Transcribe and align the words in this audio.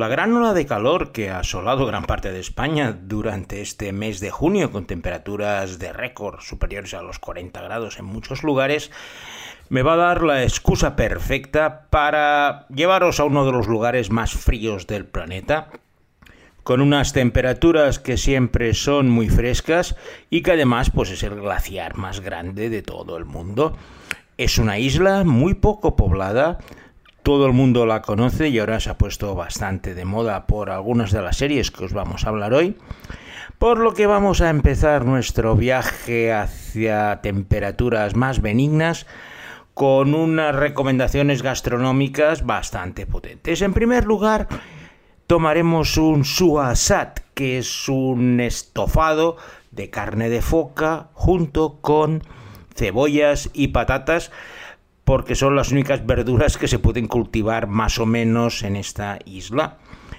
La 0.00 0.08
gran 0.08 0.54
de 0.54 0.64
calor 0.64 1.12
que 1.12 1.28
ha 1.28 1.40
asolado 1.40 1.84
gran 1.84 2.06
parte 2.06 2.32
de 2.32 2.40
España 2.40 2.96
durante 2.98 3.60
este 3.60 3.92
mes 3.92 4.18
de 4.18 4.30
junio, 4.30 4.72
con 4.72 4.86
temperaturas 4.86 5.78
de 5.78 5.92
récord 5.92 6.40
superiores 6.40 6.94
a 6.94 7.02
los 7.02 7.18
40 7.18 7.60
grados 7.60 7.98
en 7.98 8.06
muchos 8.06 8.42
lugares, 8.42 8.90
me 9.68 9.82
va 9.82 9.92
a 9.92 9.96
dar 9.96 10.22
la 10.22 10.42
excusa 10.42 10.96
perfecta 10.96 11.86
para 11.90 12.66
llevaros 12.68 13.20
a 13.20 13.24
uno 13.24 13.44
de 13.44 13.52
los 13.52 13.66
lugares 13.66 14.10
más 14.10 14.32
fríos 14.32 14.86
del 14.86 15.04
planeta, 15.04 15.68
con 16.62 16.80
unas 16.80 17.12
temperaturas 17.12 17.98
que 17.98 18.16
siempre 18.16 18.72
son 18.72 19.10
muy 19.10 19.28
frescas 19.28 19.96
y 20.30 20.40
que 20.40 20.52
además 20.52 20.88
pues 20.88 21.10
es 21.10 21.22
el 21.24 21.34
glaciar 21.34 21.98
más 21.98 22.20
grande 22.20 22.70
de 22.70 22.80
todo 22.80 23.18
el 23.18 23.26
mundo. 23.26 23.76
Es 24.38 24.56
una 24.56 24.78
isla 24.78 25.24
muy 25.24 25.52
poco 25.52 25.94
poblada, 25.94 26.56
todo 27.22 27.46
el 27.46 27.52
mundo 27.52 27.86
la 27.86 28.02
conoce 28.02 28.48
y 28.48 28.58
ahora 28.58 28.80
se 28.80 28.90
ha 28.90 28.98
puesto 28.98 29.34
bastante 29.34 29.94
de 29.94 30.04
moda 30.04 30.46
por 30.46 30.70
algunas 30.70 31.12
de 31.12 31.22
las 31.22 31.36
series 31.36 31.70
que 31.70 31.84
os 31.84 31.92
vamos 31.92 32.24
a 32.24 32.30
hablar 32.30 32.54
hoy. 32.54 32.76
Por 33.58 33.78
lo 33.78 33.92
que 33.92 34.06
vamos 34.06 34.40
a 34.40 34.48
empezar 34.48 35.04
nuestro 35.04 35.54
viaje 35.54 36.32
hacia 36.32 37.20
temperaturas 37.22 38.16
más 38.16 38.40
benignas 38.40 39.06
con 39.74 40.14
unas 40.14 40.54
recomendaciones 40.54 41.42
gastronómicas 41.42 42.44
bastante 42.44 43.06
potentes. 43.06 43.62
En 43.62 43.74
primer 43.74 44.04
lugar, 44.04 44.48
tomaremos 45.26 45.96
un 45.96 46.24
suasat, 46.24 47.20
que 47.34 47.58
es 47.58 47.88
un 47.88 48.40
estofado 48.40 49.36
de 49.70 49.90
carne 49.90 50.28
de 50.28 50.42
foca 50.42 51.08
junto 51.12 51.80
con 51.80 52.22
cebollas 52.74 53.50
y 53.52 53.68
patatas 53.68 54.30
porque 55.10 55.34
son 55.34 55.56
las 55.56 55.72
únicas 55.72 56.06
verduras 56.06 56.56
que 56.56 56.68
se 56.68 56.78
pueden 56.78 57.08
cultivar 57.08 57.66
más 57.66 57.98
o 57.98 58.06
menos 58.06 58.62
en 58.62 58.76
esta 58.76 59.18
isla. 59.24 59.78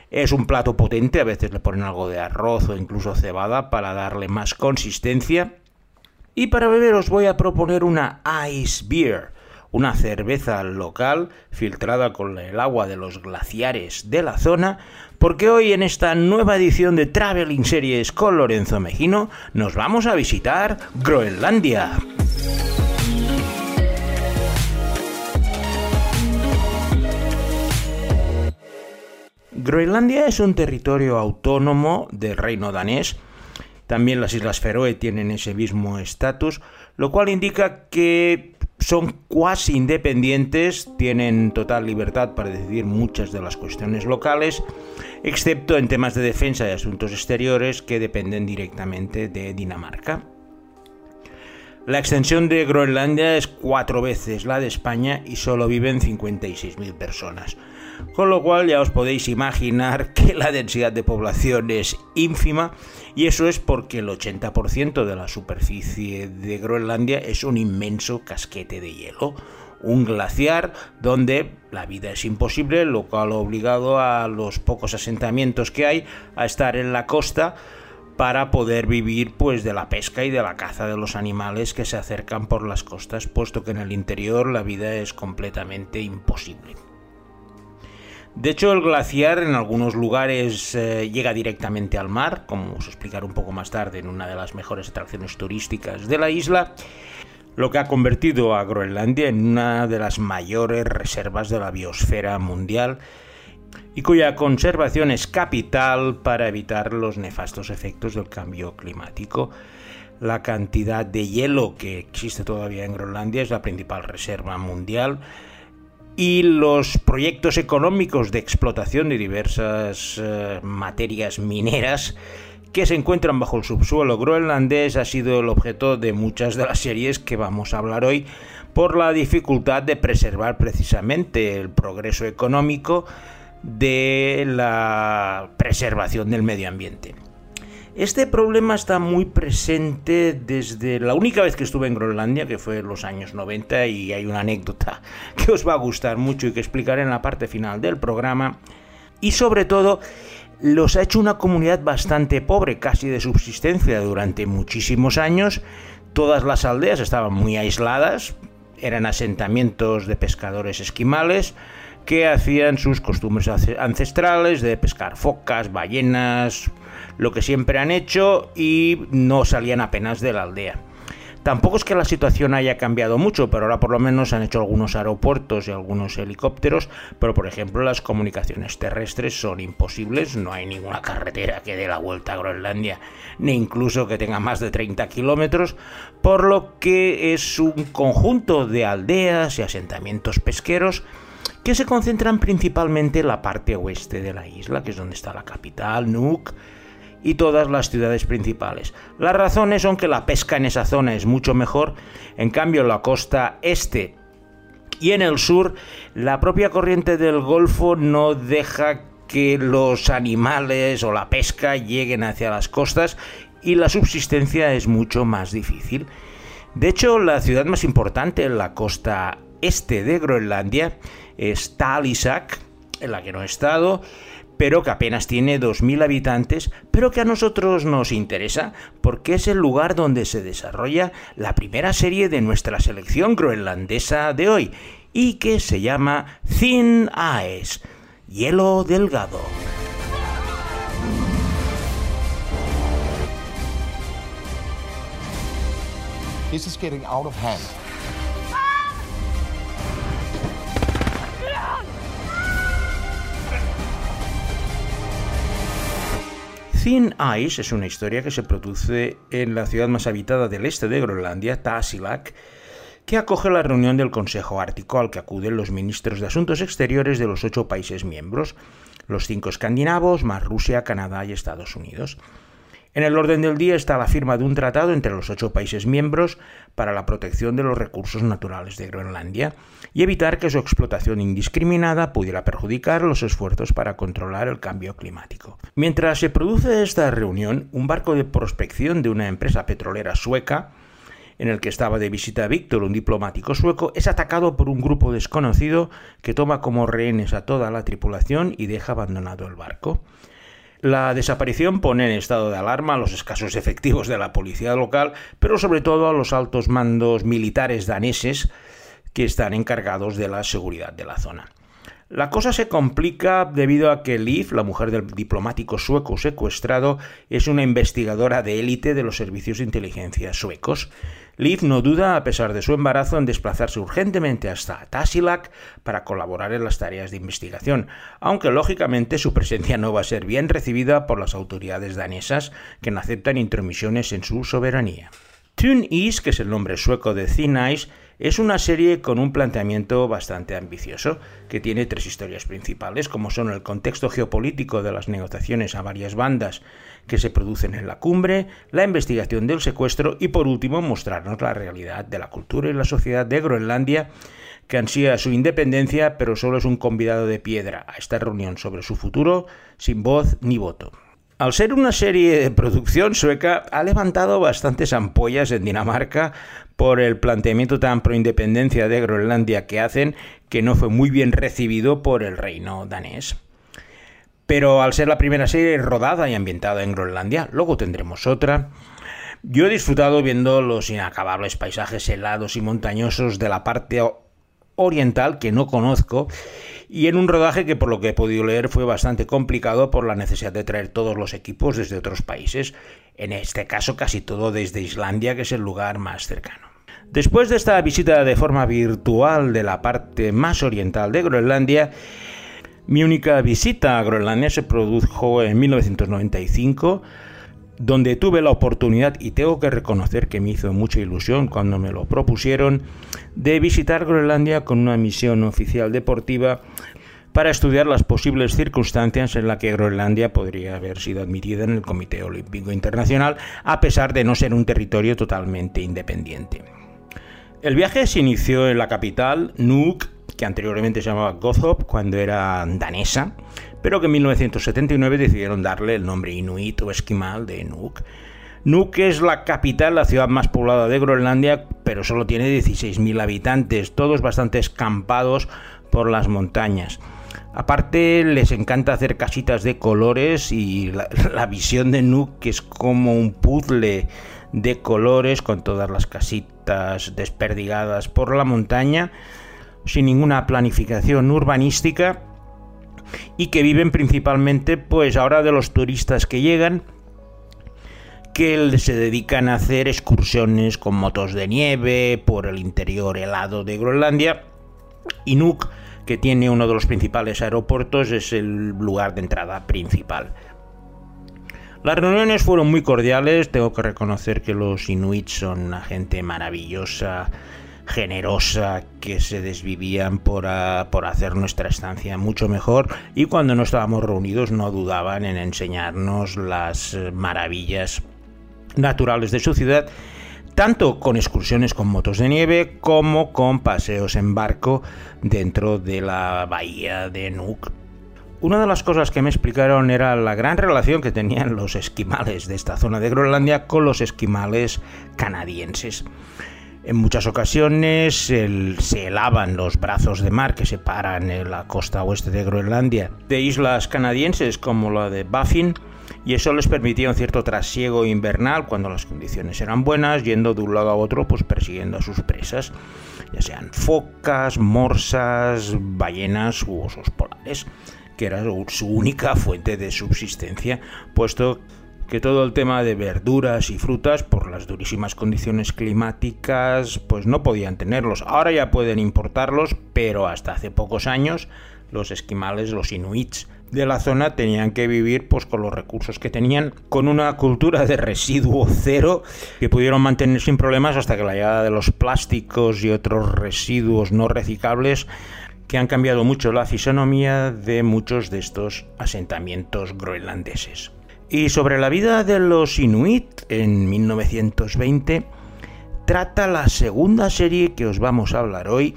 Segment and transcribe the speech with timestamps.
[0.09, 3.93] Es un plato potente, a veces le ponen algo de arroz o incluso cebada para
[3.93, 5.54] darle más consistencia.
[6.35, 8.20] Y para beber os voy a proponer una
[8.52, 9.30] Ice Beer,
[9.71, 14.80] una cerveza local filtrada con el agua de los glaciares de la zona,
[15.20, 20.15] porque hoy en esta nueva edición de Traveling Series con Lorenzo Mejino nos vamos a
[20.15, 21.93] visitar Groenlandia.
[29.63, 33.17] Groenlandia es un territorio autónomo del reino danés.
[33.85, 36.62] También las Islas Feroe tienen ese mismo estatus,
[36.98, 43.55] lo cual indica que son cuasi independientes, tienen total libertad para decidir muchas de las
[43.55, 44.63] cuestiones locales,
[45.23, 50.23] excepto en temas de defensa y asuntos exteriores que dependen directamente de Dinamarca.
[51.85, 57.57] La extensión de Groenlandia es cuatro veces la de España y solo viven 56.000 personas.
[58.13, 62.71] Con lo cual ya os podéis imaginar que la densidad de población es ínfima
[63.16, 68.81] y eso es porque el 80% de la superficie de Groenlandia es un inmenso casquete
[68.81, 69.36] de hielo,
[69.81, 75.72] un glaciar donde la vida es imposible, lo cual ha obligado a los pocos asentamientos
[75.72, 76.06] que hay
[76.36, 77.56] a estar en la costa
[78.18, 81.86] para poder vivir pues de la pesca y de la caza de los animales que
[81.86, 86.75] se acercan por las costas, puesto que en el interior la vida es completamente imposible.
[88.36, 93.25] De hecho, el glaciar en algunos lugares eh, llega directamente al mar, como os explicaré
[93.25, 96.74] un poco más tarde en una de las mejores atracciones turísticas de la isla,
[97.58, 102.40] lo que ha convertido a Groenlandia en una de las mayores reservas de la biosfera
[102.40, 103.00] mundial
[103.96, 109.50] y cuya conservación es capital para evitar los nefastos efectos del cambio climático.
[110.22, 115.19] La cantidad de hielo que existe todavía en Groenlandia es la principal reserva mundial
[116.16, 122.16] y los proyectos económicos de explotación de diversas eh, materias mineras
[122.74, 126.80] que se encuentran bajo el subsuelo groenlandés ha sido el objeto de muchas de las
[126.80, 128.26] series que vamos a hablar hoy
[128.74, 133.06] por la dificultad de preservar precisamente el progreso económico
[133.64, 137.14] de la preservación del medio ambiente.
[137.96, 142.79] Este problema está muy presente desde la única vez que estuve en Groenlandia, que fue
[142.79, 145.02] en los años 90, y hay una anécdota
[145.35, 148.59] que os va a gustar mucho y que explicaré en la parte final del programa.
[149.19, 150.00] Y sobre todo,
[150.62, 155.62] los ha hecho una comunidad bastante pobre, casi de subsistencia durante muchísimos años.
[156.13, 158.35] Todas las aldeas estaban muy aisladas,
[158.78, 161.56] eran asentamientos de pescadores esquimales,
[162.06, 166.72] que hacían sus costumbres ancestrales de pescar focas, ballenas,
[167.18, 170.80] lo que siempre han hecho y no salían apenas de la aldea.
[171.44, 174.60] Tampoco es que la situación haya cambiado mucho, pero ahora por lo menos han hecho
[174.60, 180.68] algunos aeropuertos y algunos helicópteros, pero por ejemplo las comunicaciones terrestres son imposibles, no hay
[180.68, 183.00] ninguna carretera que dé la vuelta a Groenlandia,
[183.40, 185.76] ni incluso que tenga más de 30 kilómetros,
[186.22, 191.04] por lo que es un conjunto de aldeas y asentamientos pesqueros
[191.64, 195.34] que se concentran principalmente en la parte oeste de la isla, que es donde está
[195.34, 196.54] la capital, Nuuk,
[197.23, 198.94] y todas las ciudades principales.
[199.19, 201.94] Las razones son que la pesca en esa zona es mucho mejor,
[202.38, 204.15] en cambio en la costa este
[205.00, 205.73] y en el sur
[206.13, 212.50] la propia corriente del Golfo no deja que los animales o la pesca lleguen hacia
[212.50, 213.18] las costas
[213.62, 216.07] y la subsistencia es mucho más difícil.
[216.75, 220.97] De hecho, la ciudad más importante en la costa este de Groenlandia
[221.38, 222.59] es Talisak,
[223.00, 224.01] en la que no he estado,
[224.62, 229.58] pero que apenas tiene 2.000 habitantes, pero que a nosotros nos interesa porque es el
[229.58, 234.72] lugar donde se desarrolla la primera serie de nuestra selección groenlandesa de hoy
[235.13, 237.10] y que se llama Thin
[237.60, 237.80] Ice,
[238.28, 239.40] hielo delgado.
[246.52, 247.81] This is getting out of hand.
[256.83, 260.88] Thin Ice es una historia que se produce en la ciudad más habitada del este
[260.88, 262.33] de Groenlandia, Tasiilaq,
[263.06, 267.19] que acoge la reunión del Consejo Ártico al que acuden los ministros de Asuntos Exteriores
[267.19, 268.56] de los ocho países miembros,
[269.06, 272.18] los cinco escandinavos, más Rusia, Canadá y Estados Unidos.
[272.94, 275.86] En el orden del día está la firma de un tratado entre los ocho países
[275.86, 276.38] miembros
[276.76, 279.54] para la protección de los recursos naturales de Groenlandia
[279.94, 285.58] y evitar que su explotación indiscriminada pudiera perjudicar los esfuerzos para controlar el cambio climático.
[285.76, 290.72] Mientras se produce esta reunión, un barco de prospección de una empresa petrolera sueca
[291.40, 295.14] en el que estaba de visita Víctor, un diplomático sueco, es atacado por un grupo
[295.14, 295.90] desconocido
[296.22, 300.02] que toma como rehenes a toda la tripulación y deja abandonado el barco.
[300.81, 305.13] La desaparición pone en estado de alarma a los escasos efectivos de la policía local,
[305.38, 308.50] pero sobre todo a los altos mandos militares daneses
[309.13, 311.51] que están encargados de la seguridad de la zona.
[312.10, 316.98] La cosa se complica debido a que Liv, la mujer del diplomático sueco secuestrado,
[317.30, 320.89] es una investigadora de élite de los servicios de inteligencia suecos.
[321.42, 325.50] Liv no duda, a pesar de su embarazo, en desplazarse urgentemente hasta Tasiilaq
[325.82, 327.88] para colaborar en las tareas de investigación,
[328.20, 332.52] aunque lógicamente su presencia no va a ser bien recibida por las autoridades danesas,
[332.84, 335.10] que no aceptan intromisiones en su soberanía.
[335.56, 337.88] Tune East, que es el nombre sueco de Thin Ice,
[338.21, 341.18] es una serie con un planteamiento bastante ambicioso,
[341.50, 346.13] que tiene tres historias principales, como son el contexto geopolítico de las negociaciones a varias
[346.13, 346.62] bandas
[347.07, 351.56] que se producen en la cumbre, la investigación del secuestro y por último mostrarnos la
[351.56, 354.09] realidad de la cultura y la sociedad de Groenlandia,
[354.68, 358.83] que ansía su independencia pero solo es un convidado de piedra a esta reunión sobre
[358.83, 359.47] su futuro
[359.77, 360.91] sin voz ni voto.
[361.41, 366.33] Al ser una serie de producción sueca, ha levantado bastantes ampollas en Dinamarca
[366.81, 370.16] por el planteamiento tan pro independencia de Groenlandia que hacen,
[370.50, 373.36] que no fue muy bien recibido por el reino danés.
[374.48, 378.72] Pero al ser la primera serie rodada y ambientada en Groenlandia, luego tendremos otra.
[379.44, 384.01] Yo he disfrutado viendo los inacabables paisajes helados y montañosos de la parte
[384.75, 386.30] oriental que no conozco
[386.89, 390.07] y en un rodaje que por lo que he podido leer fue bastante complicado por
[390.07, 392.74] la necesidad de traer todos los equipos desde otros países,
[393.18, 396.70] en este caso casi todo desde Islandia, que es el lugar más cercano.
[397.12, 401.92] Después de esta visita de forma virtual de la parte más oriental de Groenlandia,
[402.88, 407.02] mi única visita a Groenlandia se produjo en 1995
[407.78, 411.92] donde tuve la oportunidad, y tengo que reconocer que me hizo mucha ilusión cuando me
[411.92, 412.84] lo propusieron,
[413.36, 416.62] de visitar Groenlandia con una misión oficial deportiva
[417.34, 421.81] para estudiar las posibles circunstancias en las que Groenlandia podría haber sido admitida en el
[421.81, 426.81] Comité Olímpico Internacional, a pesar de no ser un territorio totalmente independiente.
[427.62, 432.66] El viaje se inició en la capital, Nuuk, que anteriormente se llamaba Gothop, cuando era
[432.68, 433.36] danesa,
[433.84, 438.02] pero que en 1979 decidieron darle el nombre inuit o esquimal de Nuuk.
[438.63, 443.94] Nuuk es la capital, la ciudad más poblada de Groenlandia, pero solo tiene 16.000 habitantes,
[443.94, 445.48] todos bastante escampados
[445.92, 447.00] por las montañas.
[447.54, 453.14] Aparte les encanta hacer casitas de colores y la, la visión de Nuuk es como
[453.14, 454.07] un puzzle
[454.54, 459.12] de colores con todas las casitas desperdigadas por la montaña,
[459.86, 462.24] sin ninguna planificación urbanística
[463.38, 466.84] y que viven principalmente pues ahora de los turistas que llegan
[468.34, 473.78] que se dedican a hacer excursiones con motos de nieve por el interior helado de
[473.78, 474.44] Groenlandia
[475.26, 475.68] y Nuuk
[476.06, 480.34] que tiene uno de los principales aeropuertos es el lugar de entrada principal.
[481.83, 487.31] Las reuniones fueron muy cordiales, tengo que reconocer que los inuits son una gente maravillosa,
[487.88, 490.45] generosa que se desvivían por,
[490.92, 496.38] por, hacer nuestra estancia mucho mejor y cuando no estábamos reunidos no dudaban en enseñarnos
[496.38, 498.04] las maravillas
[498.76, 499.90] naturales de su ciudad,
[500.54, 504.83] tanto con excursiones con motos de nieve como con paseos en barco
[505.23, 507.81] dentro de la bahía de Nuuk.
[508.42, 512.48] Una de las cosas que me explicaron era la gran relación que tenían los esquimales
[512.48, 514.81] de esta zona de Groenlandia con los esquimales
[515.15, 516.05] canadienses.
[516.83, 522.43] En muchas ocasiones se helaban los brazos de mar que separan la costa oeste de
[522.43, 525.75] Groenlandia de islas canadienses como la de Baffin
[526.25, 530.62] y eso les permitía un cierto trasiego invernal cuando las condiciones eran buenas, yendo de
[530.62, 532.74] un lado a otro pues persiguiendo a sus presas,
[533.33, 537.67] ya sean focas, morsas, ballenas u osos polares,
[538.21, 540.79] que era su única fuente de subsistencia,
[541.15, 541.59] puesto
[542.07, 547.41] que todo el tema de verduras y frutas, por las durísimas condiciones climáticas, pues no
[547.41, 548.23] podían tenerlos.
[548.27, 551.47] Ahora ya pueden importarlos, pero hasta hace pocos años
[551.89, 556.29] los esquimales, los inuits de la zona tenían que vivir pues con los recursos que
[556.29, 559.23] tenían, con una cultura de residuo cero
[559.59, 564.11] que pudieron mantener sin problemas hasta que la llegada de los plásticos y otros residuos
[564.11, 565.07] no reciclables
[565.71, 570.91] que han cambiado mucho la fisonomía de muchos de estos asentamientos groenlandeses.
[571.29, 575.25] Y sobre la vida de los Inuit en 1920
[576.05, 578.95] trata la segunda serie que os vamos a hablar hoy.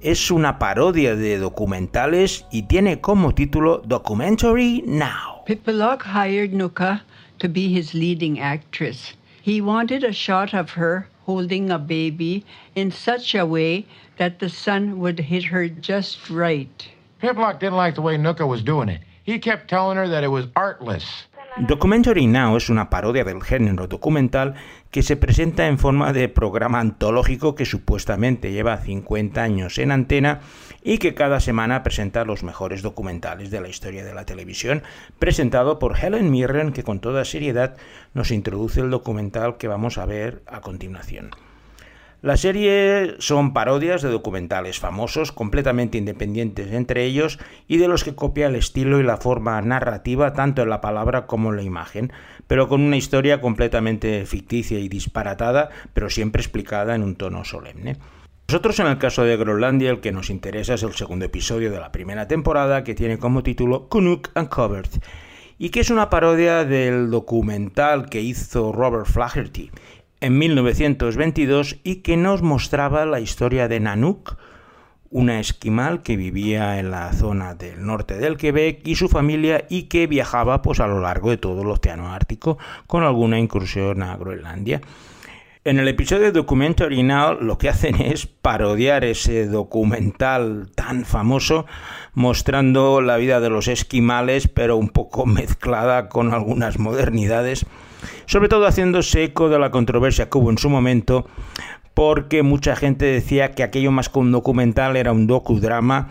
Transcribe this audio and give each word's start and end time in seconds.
Es 0.00 0.32
una 0.32 0.58
parodia 0.58 1.14
de 1.14 1.38
documentales 1.38 2.44
y 2.50 2.62
tiene 2.62 3.00
como 3.00 3.32
título 3.32 3.80
Documentary 3.86 4.82
Now. 4.84 5.44
Pipilok 5.46 6.02
hired 6.06 6.52
Nuka 6.52 7.04
to 7.38 7.48
be 7.48 7.68
his 7.68 7.94
leading 7.94 8.40
actress. 8.40 9.16
He 9.44 9.60
wanted 9.60 10.02
a 10.02 10.12
shot 10.12 10.54
of 10.54 10.76
her 10.76 11.06
holding 11.26 11.70
a 11.70 11.78
baby 11.78 12.46
in 12.76 12.90
such 12.90 13.34
a 13.34 13.44
way 13.44 13.84
that 14.16 14.38
the 14.38 14.48
sun 14.48 15.00
would 15.00 15.18
hit 15.18 15.44
her 15.44 15.68
just 15.68 16.30
right. 16.30 16.88
Piplock 17.20 17.58
didn't 17.58 17.76
like 17.76 17.96
the 17.96 18.02
way 18.02 18.16
Nuka 18.16 18.46
was 18.46 18.62
doing 18.62 18.88
it. 18.88 19.00
He 19.24 19.40
kept 19.40 19.68
telling 19.68 19.96
her 19.96 20.06
that 20.06 20.22
it 20.22 20.28
was 20.28 20.46
artless. 20.54 21.24
Documentary 21.58 22.26
Now 22.26 22.58
es 22.58 22.68
una 22.68 22.90
parodia 22.90 23.24
del 23.24 23.42
género 23.42 23.86
documental 23.86 24.56
que 24.90 25.02
se 25.02 25.16
presenta 25.16 25.66
en 25.68 25.78
forma 25.78 26.12
de 26.12 26.28
programa 26.28 26.80
antológico 26.80 27.54
que 27.54 27.64
supuestamente 27.64 28.52
lleva 28.52 28.76
50 28.76 29.42
años 29.42 29.78
en 29.78 29.90
antena 29.90 30.40
y 30.84 30.98
que 30.98 31.14
cada 31.14 31.40
semana 31.40 31.82
presenta 31.82 32.26
los 32.26 32.42
mejores 32.42 32.82
documentales 32.82 33.50
de 33.50 33.62
la 33.62 33.68
historia 33.68 34.04
de 34.04 34.12
la 34.12 34.26
televisión, 34.26 34.82
presentado 35.18 35.78
por 35.78 35.96
Helen 35.96 36.30
Mirren 36.30 36.72
que 36.72 36.82
con 36.82 37.00
toda 37.00 37.24
seriedad 37.24 37.78
nos 38.12 38.32
introduce 38.32 38.80
el 38.80 38.90
documental 38.90 39.56
que 39.56 39.66
vamos 39.66 39.96
a 39.96 40.04
ver 40.04 40.42
a 40.46 40.60
continuación. 40.60 41.30
La 42.22 42.38
serie 42.38 43.14
son 43.18 43.52
parodias 43.52 44.00
de 44.00 44.08
documentales 44.08 44.80
famosos, 44.80 45.32
completamente 45.32 45.98
independientes 45.98 46.72
entre 46.72 47.04
ellos 47.04 47.38
y 47.68 47.76
de 47.76 47.88
los 47.88 48.04
que 48.04 48.14
copia 48.14 48.46
el 48.46 48.54
estilo 48.54 48.98
y 48.98 49.02
la 49.02 49.18
forma 49.18 49.60
narrativa 49.60 50.32
tanto 50.32 50.62
en 50.62 50.70
la 50.70 50.80
palabra 50.80 51.26
como 51.26 51.50
en 51.50 51.56
la 51.56 51.62
imagen, 51.62 52.12
pero 52.46 52.68
con 52.68 52.80
una 52.80 52.96
historia 52.96 53.42
completamente 53.42 54.24
ficticia 54.24 54.78
y 54.78 54.88
disparatada, 54.88 55.68
pero 55.92 56.08
siempre 56.08 56.40
explicada 56.40 56.94
en 56.94 57.02
un 57.02 57.16
tono 57.16 57.44
solemne. 57.44 57.98
Nosotros 58.48 58.78
en 58.80 58.86
el 58.86 58.98
caso 58.98 59.24
de 59.24 59.36
Groenlandia 59.36 59.90
el 59.90 60.00
que 60.00 60.12
nos 60.12 60.30
interesa 60.30 60.74
es 60.74 60.82
el 60.84 60.94
segundo 60.94 61.26
episodio 61.26 61.70
de 61.70 61.80
la 61.80 61.92
primera 61.92 62.26
temporada 62.28 62.82
que 62.82 62.94
tiene 62.94 63.18
como 63.18 63.42
título 63.42 63.88
Kunuk 63.88 64.30
Uncovered 64.34 64.88
y 65.58 65.70
que 65.70 65.80
es 65.80 65.90
una 65.90 66.10
parodia 66.10 66.64
del 66.64 67.10
documental 67.10 68.08
que 68.08 68.20
hizo 68.20 68.72
Robert 68.72 69.06
Flaherty 69.06 69.70
en 70.20 70.38
1922 70.38 71.76
y 71.84 71.96
que 71.96 72.16
nos 72.16 72.42
mostraba 72.42 73.04
la 73.06 73.20
historia 73.20 73.68
de 73.68 73.80
Nanook, 73.80 74.36
una 75.10 75.40
esquimal 75.40 76.02
que 76.02 76.16
vivía 76.16 76.78
en 76.78 76.90
la 76.90 77.12
zona 77.12 77.54
del 77.54 77.84
norte 77.84 78.16
del 78.16 78.36
Quebec 78.36 78.86
y 78.86 78.96
su 78.96 79.08
familia 79.08 79.64
y 79.68 79.84
que 79.84 80.06
viajaba 80.06 80.62
pues 80.62 80.80
a 80.80 80.86
lo 80.86 81.00
largo 81.00 81.30
de 81.30 81.36
todo 81.36 81.62
el 81.62 81.70
océano 81.70 82.12
Ártico 82.12 82.58
con 82.86 83.04
alguna 83.04 83.38
incursión 83.38 84.02
a 84.02 84.16
Groenlandia. 84.16 84.80
En 85.64 85.80
el 85.80 85.88
episodio 85.88 86.30
Documentary 86.32 87.02
Now 87.02 87.40
lo 87.40 87.58
que 87.58 87.68
hacen 87.68 88.00
es 88.00 88.26
parodiar 88.26 89.04
ese 89.04 89.46
documental 89.46 90.70
tan 90.74 91.04
famoso 91.04 91.66
mostrando 92.14 93.00
la 93.00 93.16
vida 93.16 93.40
de 93.40 93.50
los 93.50 93.68
esquimales 93.68 94.48
pero 94.48 94.76
un 94.76 94.90
poco 94.90 95.26
mezclada 95.26 96.08
con 96.08 96.34
algunas 96.34 96.78
modernidades 96.78 97.66
sobre 98.26 98.48
todo 98.48 98.66
haciéndose 98.66 99.24
eco 99.24 99.48
de 99.48 99.58
la 99.58 99.70
controversia 99.70 100.28
que 100.28 100.38
hubo 100.38 100.50
en 100.50 100.58
su 100.58 100.70
momento, 100.70 101.26
porque 101.94 102.42
mucha 102.42 102.76
gente 102.76 103.06
decía 103.06 103.52
que 103.52 103.62
aquello 103.62 103.90
más 103.90 104.08
que 104.08 104.18
un 104.18 104.32
documental 104.32 104.96
era 104.96 105.12
un 105.12 105.26
docudrama 105.26 106.08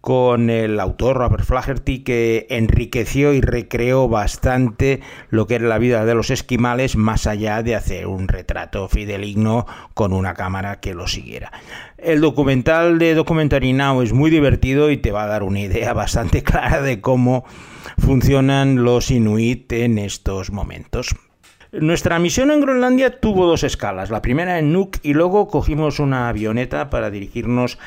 con 0.00 0.48
el 0.48 0.78
autor 0.80 1.16
Robert 1.16 1.44
Flaherty 1.44 2.00
que 2.00 2.46
enriqueció 2.50 3.34
y 3.34 3.40
recreó 3.40 4.08
bastante 4.08 5.00
lo 5.28 5.46
que 5.46 5.56
era 5.56 5.68
la 5.68 5.78
vida 5.78 6.04
de 6.04 6.14
los 6.14 6.30
esquimales 6.30 6.96
más 6.96 7.26
allá 7.26 7.62
de 7.62 7.74
hacer 7.74 8.06
un 8.06 8.28
retrato 8.28 8.88
fideligno 8.88 9.66
con 9.94 10.12
una 10.12 10.34
cámara 10.34 10.80
que 10.80 10.94
lo 10.94 11.08
siguiera. 11.08 11.52
El 11.98 12.20
documental 12.20 12.98
de 12.98 13.14
Documentary 13.14 13.72
Now 13.72 14.02
es 14.02 14.12
muy 14.12 14.30
divertido 14.30 14.90
y 14.90 14.96
te 14.96 15.10
va 15.10 15.24
a 15.24 15.28
dar 15.28 15.42
una 15.42 15.60
idea 15.60 15.92
bastante 15.94 16.42
clara 16.42 16.80
de 16.80 17.00
cómo 17.00 17.44
funcionan 17.98 18.84
los 18.84 19.10
inuit 19.10 19.72
en 19.72 19.98
estos 19.98 20.50
momentos. 20.52 21.14
Nuestra 21.80 22.18
misión 22.18 22.50
en 22.50 22.60
Groenlandia 22.60 23.20
tuvo 23.20 23.46
dos 23.46 23.62
escalas, 23.62 24.10
la 24.10 24.22
primera 24.22 24.58
en 24.58 24.72
Nuuk 24.72 24.96
y 25.02 25.14
luego 25.14 25.46
cogimos 25.46 26.00
una 26.00 26.28
avioneta 26.28 26.90
para 26.90 27.10
dirigirnos 27.10 27.78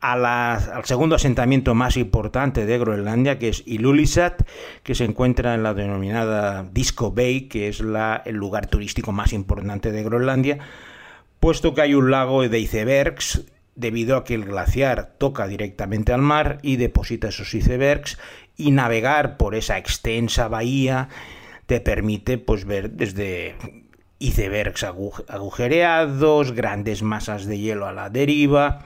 al 0.00 0.84
segundo 0.84 1.16
asentamiento 1.16 1.74
más 1.74 1.96
importante 1.96 2.66
de 2.66 2.78
Groenlandia, 2.78 3.38
que 3.38 3.48
es 3.48 3.62
Ilulissat, 3.66 4.42
que 4.82 4.94
se 4.94 5.04
encuentra 5.04 5.54
en 5.54 5.62
la 5.62 5.74
denominada 5.74 6.64
Disco 6.72 7.12
Bay, 7.12 7.42
que 7.42 7.68
es 7.68 7.80
el 7.80 8.34
lugar 8.34 8.66
turístico 8.66 9.12
más 9.12 9.32
importante 9.32 9.90
de 9.92 10.02
Groenlandia, 10.02 10.58
puesto 11.40 11.74
que 11.74 11.82
hay 11.82 11.94
un 11.94 12.10
lago 12.10 12.48
de 12.48 12.58
icebergs, 12.58 13.44
debido 13.74 14.16
a 14.16 14.24
que 14.24 14.34
el 14.34 14.44
glaciar 14.44 15.14
toca 15.18 15.46
directamente 15.46 16.12
al 16.12 16.20
mar 16.20 16.58
y 16.62 16.76
deposita 16.76 17.28
esos 17.28 17.54
icebergs, 17.54 18.18
y 18.56 18.70
navegar 18.70 19.36
por 19.36 19.54
esa 19.54 19.78
extensa 19.78 20.48
bahía 20.48 21.08
te 21.66 21.80
permite 21.80 22.38
pues 22.38 22.64
ver 22.64 22.90
desde 22.90 23.56
icebergs 24.18 24.84
agujereados, 24.84 26.52
grandes 26.52 27.02
masas 27.02 27.46
de 27.46 27.58
hielo 27.58 27.86
a 27.86 27.92
la 27.92 28.10
deriva 28.10 28.80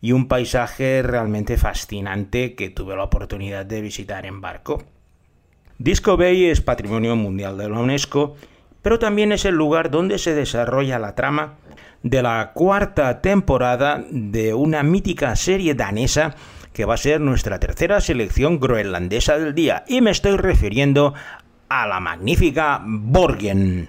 y 0.00 0.12
un 0.12 0.28
paisaje 0.28 1.02
realmente 1.02 1.56
fascinante 1.56 2.54
que 2.54 2.70
tuve 2.70 2.96
la 2.96 3.04
oportunidad 3.04 3.66
de 3.66 3.80
visitar 3.80 4.24
en 4.26 4.40
barco. 4.40 4.82
Disco 5.78 6.16
Bay 6.16 6.46
es 6.46 6.60
Patrimonio 6.60 7.16
Mundial 7.16 7.58
de 7.58 7.68
la 7.68 7.80
UNESCO, 7.80 8.36
pero 8.82 8.98
también 8.98 9.32
es 9.32 9.44
el 9.44 9.54
lugar 9.54 9.90
donde 9.90 10.18
se 10.18 10.34
desarrolla 10.34 10.98
la 10.98 11.14
trama 11.14 11.56
de 12.02 12.22
la 12.22 12.52
cuarta 12.54 13.20
temporada 13.20 14.04
de 14.10 14.54
una 14.54 14.82
mítica 14.82 15.34
serie 15.36 15.74
danesa 15.74 16.34
que 16.72 16.84
va 16.84 16.94
a 16.94 16.98
ser 16.98 17.20
nuestra 17.20 17.58
tercera 17.58 18.00
selección 18.00 18.60
groenlandesa 18.60 19.36
del 19.36 19.54
día, 19.54 19.84
y 19.88 20.00
me 20.00 20.12
estoy 20.12 20.36
refiriendo 20.36 21.12
a 21.70 21.86
la 21.86 22.00
magnífica 22.00 22.80
Borgen. 23.12 23.88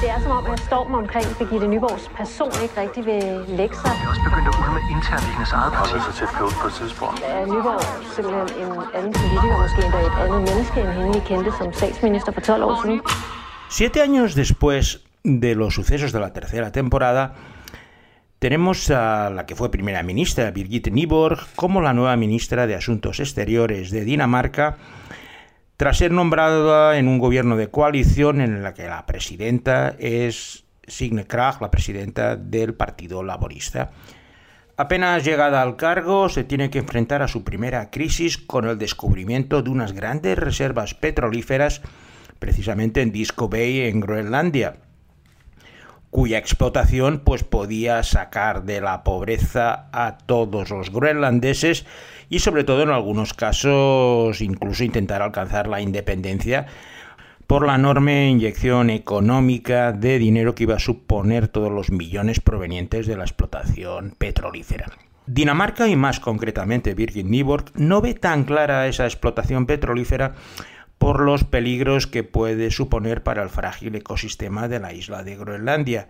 Det 0.00 0.10
er 0.10 0.20
som 0.22 0.30
om, 0.30 0.46
at 0.52 0.60
stormen 0.60 0.94
omkring 0.94 1.26
Birgitte 1.38 1.66
Nyborgs 1.68 2.06
person 2.16 2.52
ikke 2.62 2.76
rigtig 2.82 3.02
vil 3.06 3.24
lægge 3.60 3.74
sig. 3.82 3.90
Det 3.98 4.04
er 4.06 4.10
også 4.12 4.24
begyndt 4.28 4.48
at 4.52 4.56
ulme 4.62 4.80
internt 4.94 5.24
i 5.30 5.32
hendes 5.36 5.52
eget 5.52 5.72
parti. 5.78 5.96
så 6.06 6.12
tæt 6.18 6.30
på 6.38 6.44
på 6.62 6.66
et 6.70 6.74
tidspunkt. 6.80 7.18
Er 7.24 7.46
Nyborg 7.54 7.82
simpelthen 8.16 8.48
en 8.62 8.72
anden 8.96 9.12
politiker, 9.20 9.56
måske 9.64 9.80
endda 9.86 10.00
et 10.10 10.16
andet 10.24 10.40
menneske, 10.48 10.76
end 10.84 10.90
hende 10.96 11.10
vi 11.16 11.20
kendte 11.30 11.50
som 11.58 11.72
statsminister 11.80 12.30
for 12.32 12.40
12 12.40 12.64
år 12.64 12.74
siden? 12.82 13.00
Siete 13.78 13.98
años 14.06 14.28
después 14.42 14.84
de 15.42 15.50
los 15.60 15.74
sucesos 15.74 16.10
de 16.12 16.20
la 16.24 16.30
tercera 16.38 16.68
temporada, 16.80 17.22
tenemos 18.38 18.90
a 18.90 19.30
la 19.30 19.46
que 19.46 19.54
fue 19.56 19.70
primera 19.70 20.02
ministra, 20.02 20.50
Birgitte 20.50 20.90
Nyborg, 20.90 21.38
como 21.56 21.80
la 21.80 21.92
nueva 21.92 22.16
ministra 22.16 22.66
de 22.66 22.74
Asuntos 22.74 23.20
Exteriores 23.20 23.90
de 23.90 24.04
Dinamarca, 24.04 24.76
tras 25.76 25.98
ser 25.98 26.12
nombrada 26.12 26.98
en 26.98 27.08
un 27.08 27.18
gobierno 27.18 27.56
de 27.56 27.70
coalición 27.70 28.40
en 28.40 28.62
la 28.62 28.74
que 28.74 28.86
la 28.86 29.06
presidenta 29.06 29.96
es 29.98 30.64
Signe 30.86 31.26
Krag, 31.26 31.60
la 31.60 31.70
presidenta 31.70 32.36
del 32.36 32.74
Partido 32.74 33.22
Laborista. 33.22 33.90
Apenas 34.76 35.24
llegada 35.24 35.62
al 35.62 35.76
cargo, 35.76 36.28
se 36.28 36.44
tiene 36.44 36.70
que 36.70 36.78
enfrentar 36.78 37.22
a 37.22 37.28
su 37.28 37.44
primera 37.44 37.90
crisis 37.90 38.38
con 38.38 38.66
el 38.66 38.78
descubrimiento 38.78 39.62
de 39.62 39.70
unas 39.70 39.92
grandes 39.92 40.36
reservas 40.36 40.94
petrolíferas, 40.94 41.80
precisamente 42.38 43.00
en 43.00 43.12
Disco 43.12 43.48
Bay, 43.48 43.82
en 43.82 44.00
Groenlandia, 44.00 44.76
cuya 46.10 46.38
explotación 46.38 47.22
pues 47.24 47.44
podía 47.44 48.02
sacar 48.02 48.64
de 48.64 48.80
la 48.80 49.04
pobreza 49.04 49.88
a 49.92 50.18
todos 50.18 50.70
los 50.70 50.90
groenlandeses 50.90 51.86
y 52.28 52.38
sobre 52.40 52.64
todo 52.64 52.82
en 52.82 52.90
algunos 52.90 53.34
casos 53.34 54.40
incluso 54.40 54.84
intentar 54.84 55.22
alcanzar 55.22 55.68
la 55.68 55.80
independencia 55.80 56.66
por 57.46 57.66
la 57.66 57.74
enorme 57.74 58.30
inyección 58.30 58.90
económica 58.90 59.92
de 59.92 60.18
dinero 60.18 60.54
que 60.54 60.62
iba 60.62 60.76
a 60.76 60.80
suponer 60.80 61.48
todos 61.48 61.70
los 61.70 61.90
millones 61.90 62.40
provenientes 62.40 63.06
de 63.06 63.16
la 63.16 63.24
explotación 63.24 64.14
petrolífera. 64.16 64.86
Dinamarca 65.26 65.88
y 65.88 65.96
más 65.96 66.20
concretamente 66.20 66.94
Birgit 66.94 67.26
Nyborg 67.26 67.72
no 67.74 68.00
ve 68.00 68.14
tan 68.14 68.44
clara 68.44 68.86
esa 68.86 69.04
explotación 69.04 69.66
petrolífera 69.66 70.34
por 70.98 71.20
los 71.20 71.44
peligros 71.44 72.06
que 72.06 72.22
puede 72.22 72.70
suponer 72.70 73.22
para 73.22 73.42
el 73.42 73.50
frágil 73.50 73.94
ecosistema 73.94 74.68
de 74.68 74.80
la 74.80 74.92
isla 74.92 75.22
de 75.22 75.36
Groenlandia 75.36 76.08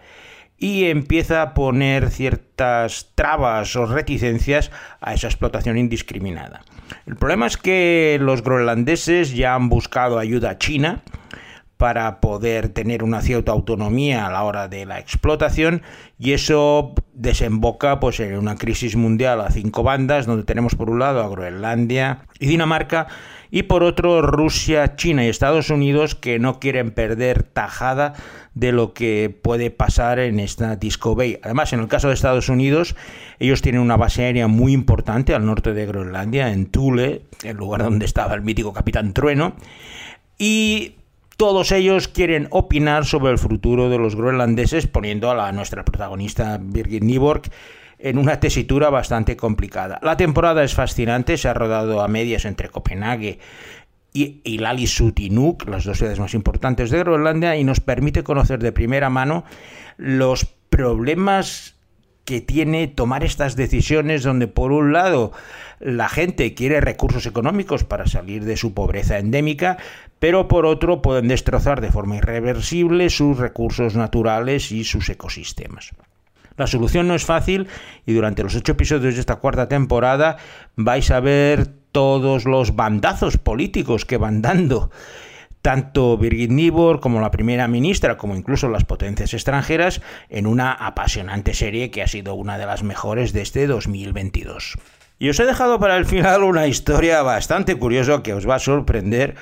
y 0.58 0.84
empieza 0.84 1.42
a 1.42 1.54
poner 1.54 2.10
ciertas 2.10 3.10
trabas 3.14 3.74
o 3.76 3.86
reticencias 3.86 4.70
a 5.00 5.14
esa 5.14 5.26
explotación 5.26 5.76
indiscriminada. 5.76 6.62
El 7.06 7.16
problema 7.16 7.46
es 7.46 7.56
que 7.56 8.18
los 8.20 8.42
groenlandeses 8.42 9.34
ya 9.34 9.54
han 9.54 9.68
buscado 9.68 10.18
ayuda 10.18 10.58
china 10.58 11.02
para 11.84 12.18
poder 12.18 12.70
tener 12.70 13.04
una 13.04 13.20
cierta 13.20 13.52
autonomía 13.52 14.24
a 14.24 14.32
la 14.32 14.42
hora 14.44 14.68
de 14.68 14.86
la 14.86 14.98
explotación 14.98 15.82
y 16.18 16.32
eso 16.32 16.94
desemboca 17.12 18.00
pues 18.00 18.20
en 18.20 18.38
una 18.38 18.56
crisis 18.56 18.96
mundial 18.96 19.42
a 19.42 19.50
cinco 19.50 19.82
bandas 19.82 20.24
donde 20.24 20.44
tenemos 20.44 20.76
por 20.76 20.88
un 20.88 21.00
lado 21.00 21.22
a 21.22 21.28
Groenlandia 21.28 22.20
y 22.40 22.46
Dinamarca 22.46 23.08
y 23.50 23.64
por 23.64 23.82
otro 23.82 24.22
Rusia, 24.22 24.96
China 24.96 25.26
y 25.26 25.28
Estados 25.28 25.68
Unidos 25.68 26.14
que 26.14 26.38
no 26.38 26.58
quieren 26.58 26.90
perder 26.90 27.42
tajada 27.42 28.14
de 28.54 28.72
lo 28.72 28.94
que 28.94 29.38
puede 29.42 29.70
pasar 29.70 30.20
en 30.20 30.40
esta 30.40 30.76
Disco 30.76 31.14
Bay. 31.14 31.38
Además, 31.42 31.74
en 31.74 31.80
el 31.80 31.88
caso 31.88 32.08
de 32.08 32.14
Estados 32.14 32.48
Unidos, 32.48 32.96
ellos 33.38 33.60
tienen 33.60 33.82
una 33.82 33.98
base 33.98 34.24
aérea 34.24 34.48
muy 34.48 34.72
importante 34.72 35.34
al 35.34 35.44
norte 35.44 35.74
de 35.74 35.84
Groenlandia, 35.84 36.50
en 36.50 36.64
Thule, 36.64 37.24
el 37.42 37.58
lugar 37.58 37.82
donde 37.82 38.06
estaba 38.06 38.34
el 38.34 38.40
mítico 38.40 38.72
Capitán 38.72 39.12
Trueno, 39.12 39.54
y 40.38 40.94
todos 41.36 41.72
ellos 41.72 42.08
quieren 42.08 42.48
opinar 42.50 43.04
sobre 43.04 43.32
el 43.32 43.38
futuro 43.38 43.88
de 43.88 43.98
los 43.98 44.16
groenlandeses, 44.16 44.86
poniendo 44.86 45.30
a 45.30 45.34
la, 45.34 45.52
nuestra 45.52 45.84
protagonista 45.84 46.58
Birgit 46.60 47.02
Nyborg 47.02 47.42
en 47.98 48.18
una 48.18 48.40
tesitura 48.40 48.90
bastante 48.90 49.36
complicada. 49.36 49.98
La 50.02 50.16
temporada 50.16 50.62
es 50.62 50.74
fascinante, 50.74 51.36
se 51.36 51.48
ha 51.48 51.54
rodado 51.54 52.02
a 52.02 52.08
medias 52.08 52.44
entre 52.44 52.68
Copenhague 52.68 53.38
y, 54.12 54.40
y 54.44 54.58
Lalisut 54.58 55.18
las 55.66 55.84
dos 55.84 55.98
ciudades 55.98 56.20
más 56.20 56.34
importantes 56.34 56.90
de 56.90 56.98
Groenlandia, 56.98 57.56
y 57.56 57.64
nos 57.64 57.80
permite 57.80 58.22
conocer 58.22 58.60
de 58.60 58.72
primera 58.72 59.10
mano 59.10 59.44
los 59.96 60.44
problemas 60.68 61.73
que 62.24 62.40
tiene 62.40 62.88
tomar 62.88 63.24
estas 63.24 63.56
decisiones 63.56 64.22
donde 64.22 64.48
por 64.48 64.72
un 64.72 64.92
lado 64.92 65.32
la 65.80 66.08
gente 66.08 66.54
quiere 66.54 66.80
recursos 66.80 67.26
económicos 67.26 67.84
para 67.84 68.06
salir 68.06 68.44
de 68.44 68.56
su 68.56 68.72
pobreza 68.72 69.18
endémica, 69.18 69.76
pero 70.18 70.48
por 70.48 70.64
otro 70.64 71.02
pueden 71.02 71.28
destrozar 71.28 71.80
de 71.80 71.92
forma 71.92 72.16
irreversible 72.16 73.10
sus 73.10 73.38
recursos 73.38 73.94
naturales 73.94 74.72
y 74.72 74.84
sus 74.84 75.08
ecosistemas. 75.08 75.90
La 76.56 76.66
solución 76.66 77.08
no 77.08 77.14
es 77.14 77.24
fácil 77.24 77.66
y 78.06 78.12
durante 78.12 78.42
los 78.42 78.54
ocho 78.54 78.72
episodios 78.72 79.14
de 79.14 79.20
esta 79.20 79.36
cuarta 79.36 79.68
temporada 79.68 80.36
vais 80.76 81.10
a 81.10 81.20
ver 81.20 81.66
todos 81.90 82.44
los 82.44 82.76
bandazos 82.76 83.38
políticos 83.38 84.04
que 84.04 84.16
van 84.16 84.40
dando 84.40 84.90
tanto 85.64 86.18
Birgit 86.18 86.50
Nibor 86.50 87.00
como 87.00 87.22
la 87.22 87.30
primera 87.30 87.68
ministra, 87.68 88.18
como 88.18 88.36
incluso 88.36 88.68
las 88.68 88.84
potencias 88.84 89.32
extranjeras, 89.32 90.02
en 90.28 90.46
una 90.46 90.72
apasionante 90.72 91.54
serie 91.54 91.90
que 91.90 92.02
ha 92.02 92.06
sido 92.06 92.34
una 92.34 92.58
de 92.58 92.66
las 92.66 92.82
mejores 92.82 93.32
de 93.32 93.40
este 93.40 93.66
2022. 93.66 94.76
Y 95.18 95.30
os 95.30 95.40
he 95.40 95.46
dejado 95.46 95.80
para 95.80 95.96
el 95.96 96.04
final 96.04 96.42
una 96.42 96.66
historia 96.66 97.22
bastante 97.22 97.76
curiosa 97.76 98.22
que 98.22 98.34
os 98.34 98.46
va 98.46 98.56
a 98.56 98.58
sorprender, 98.58 99.36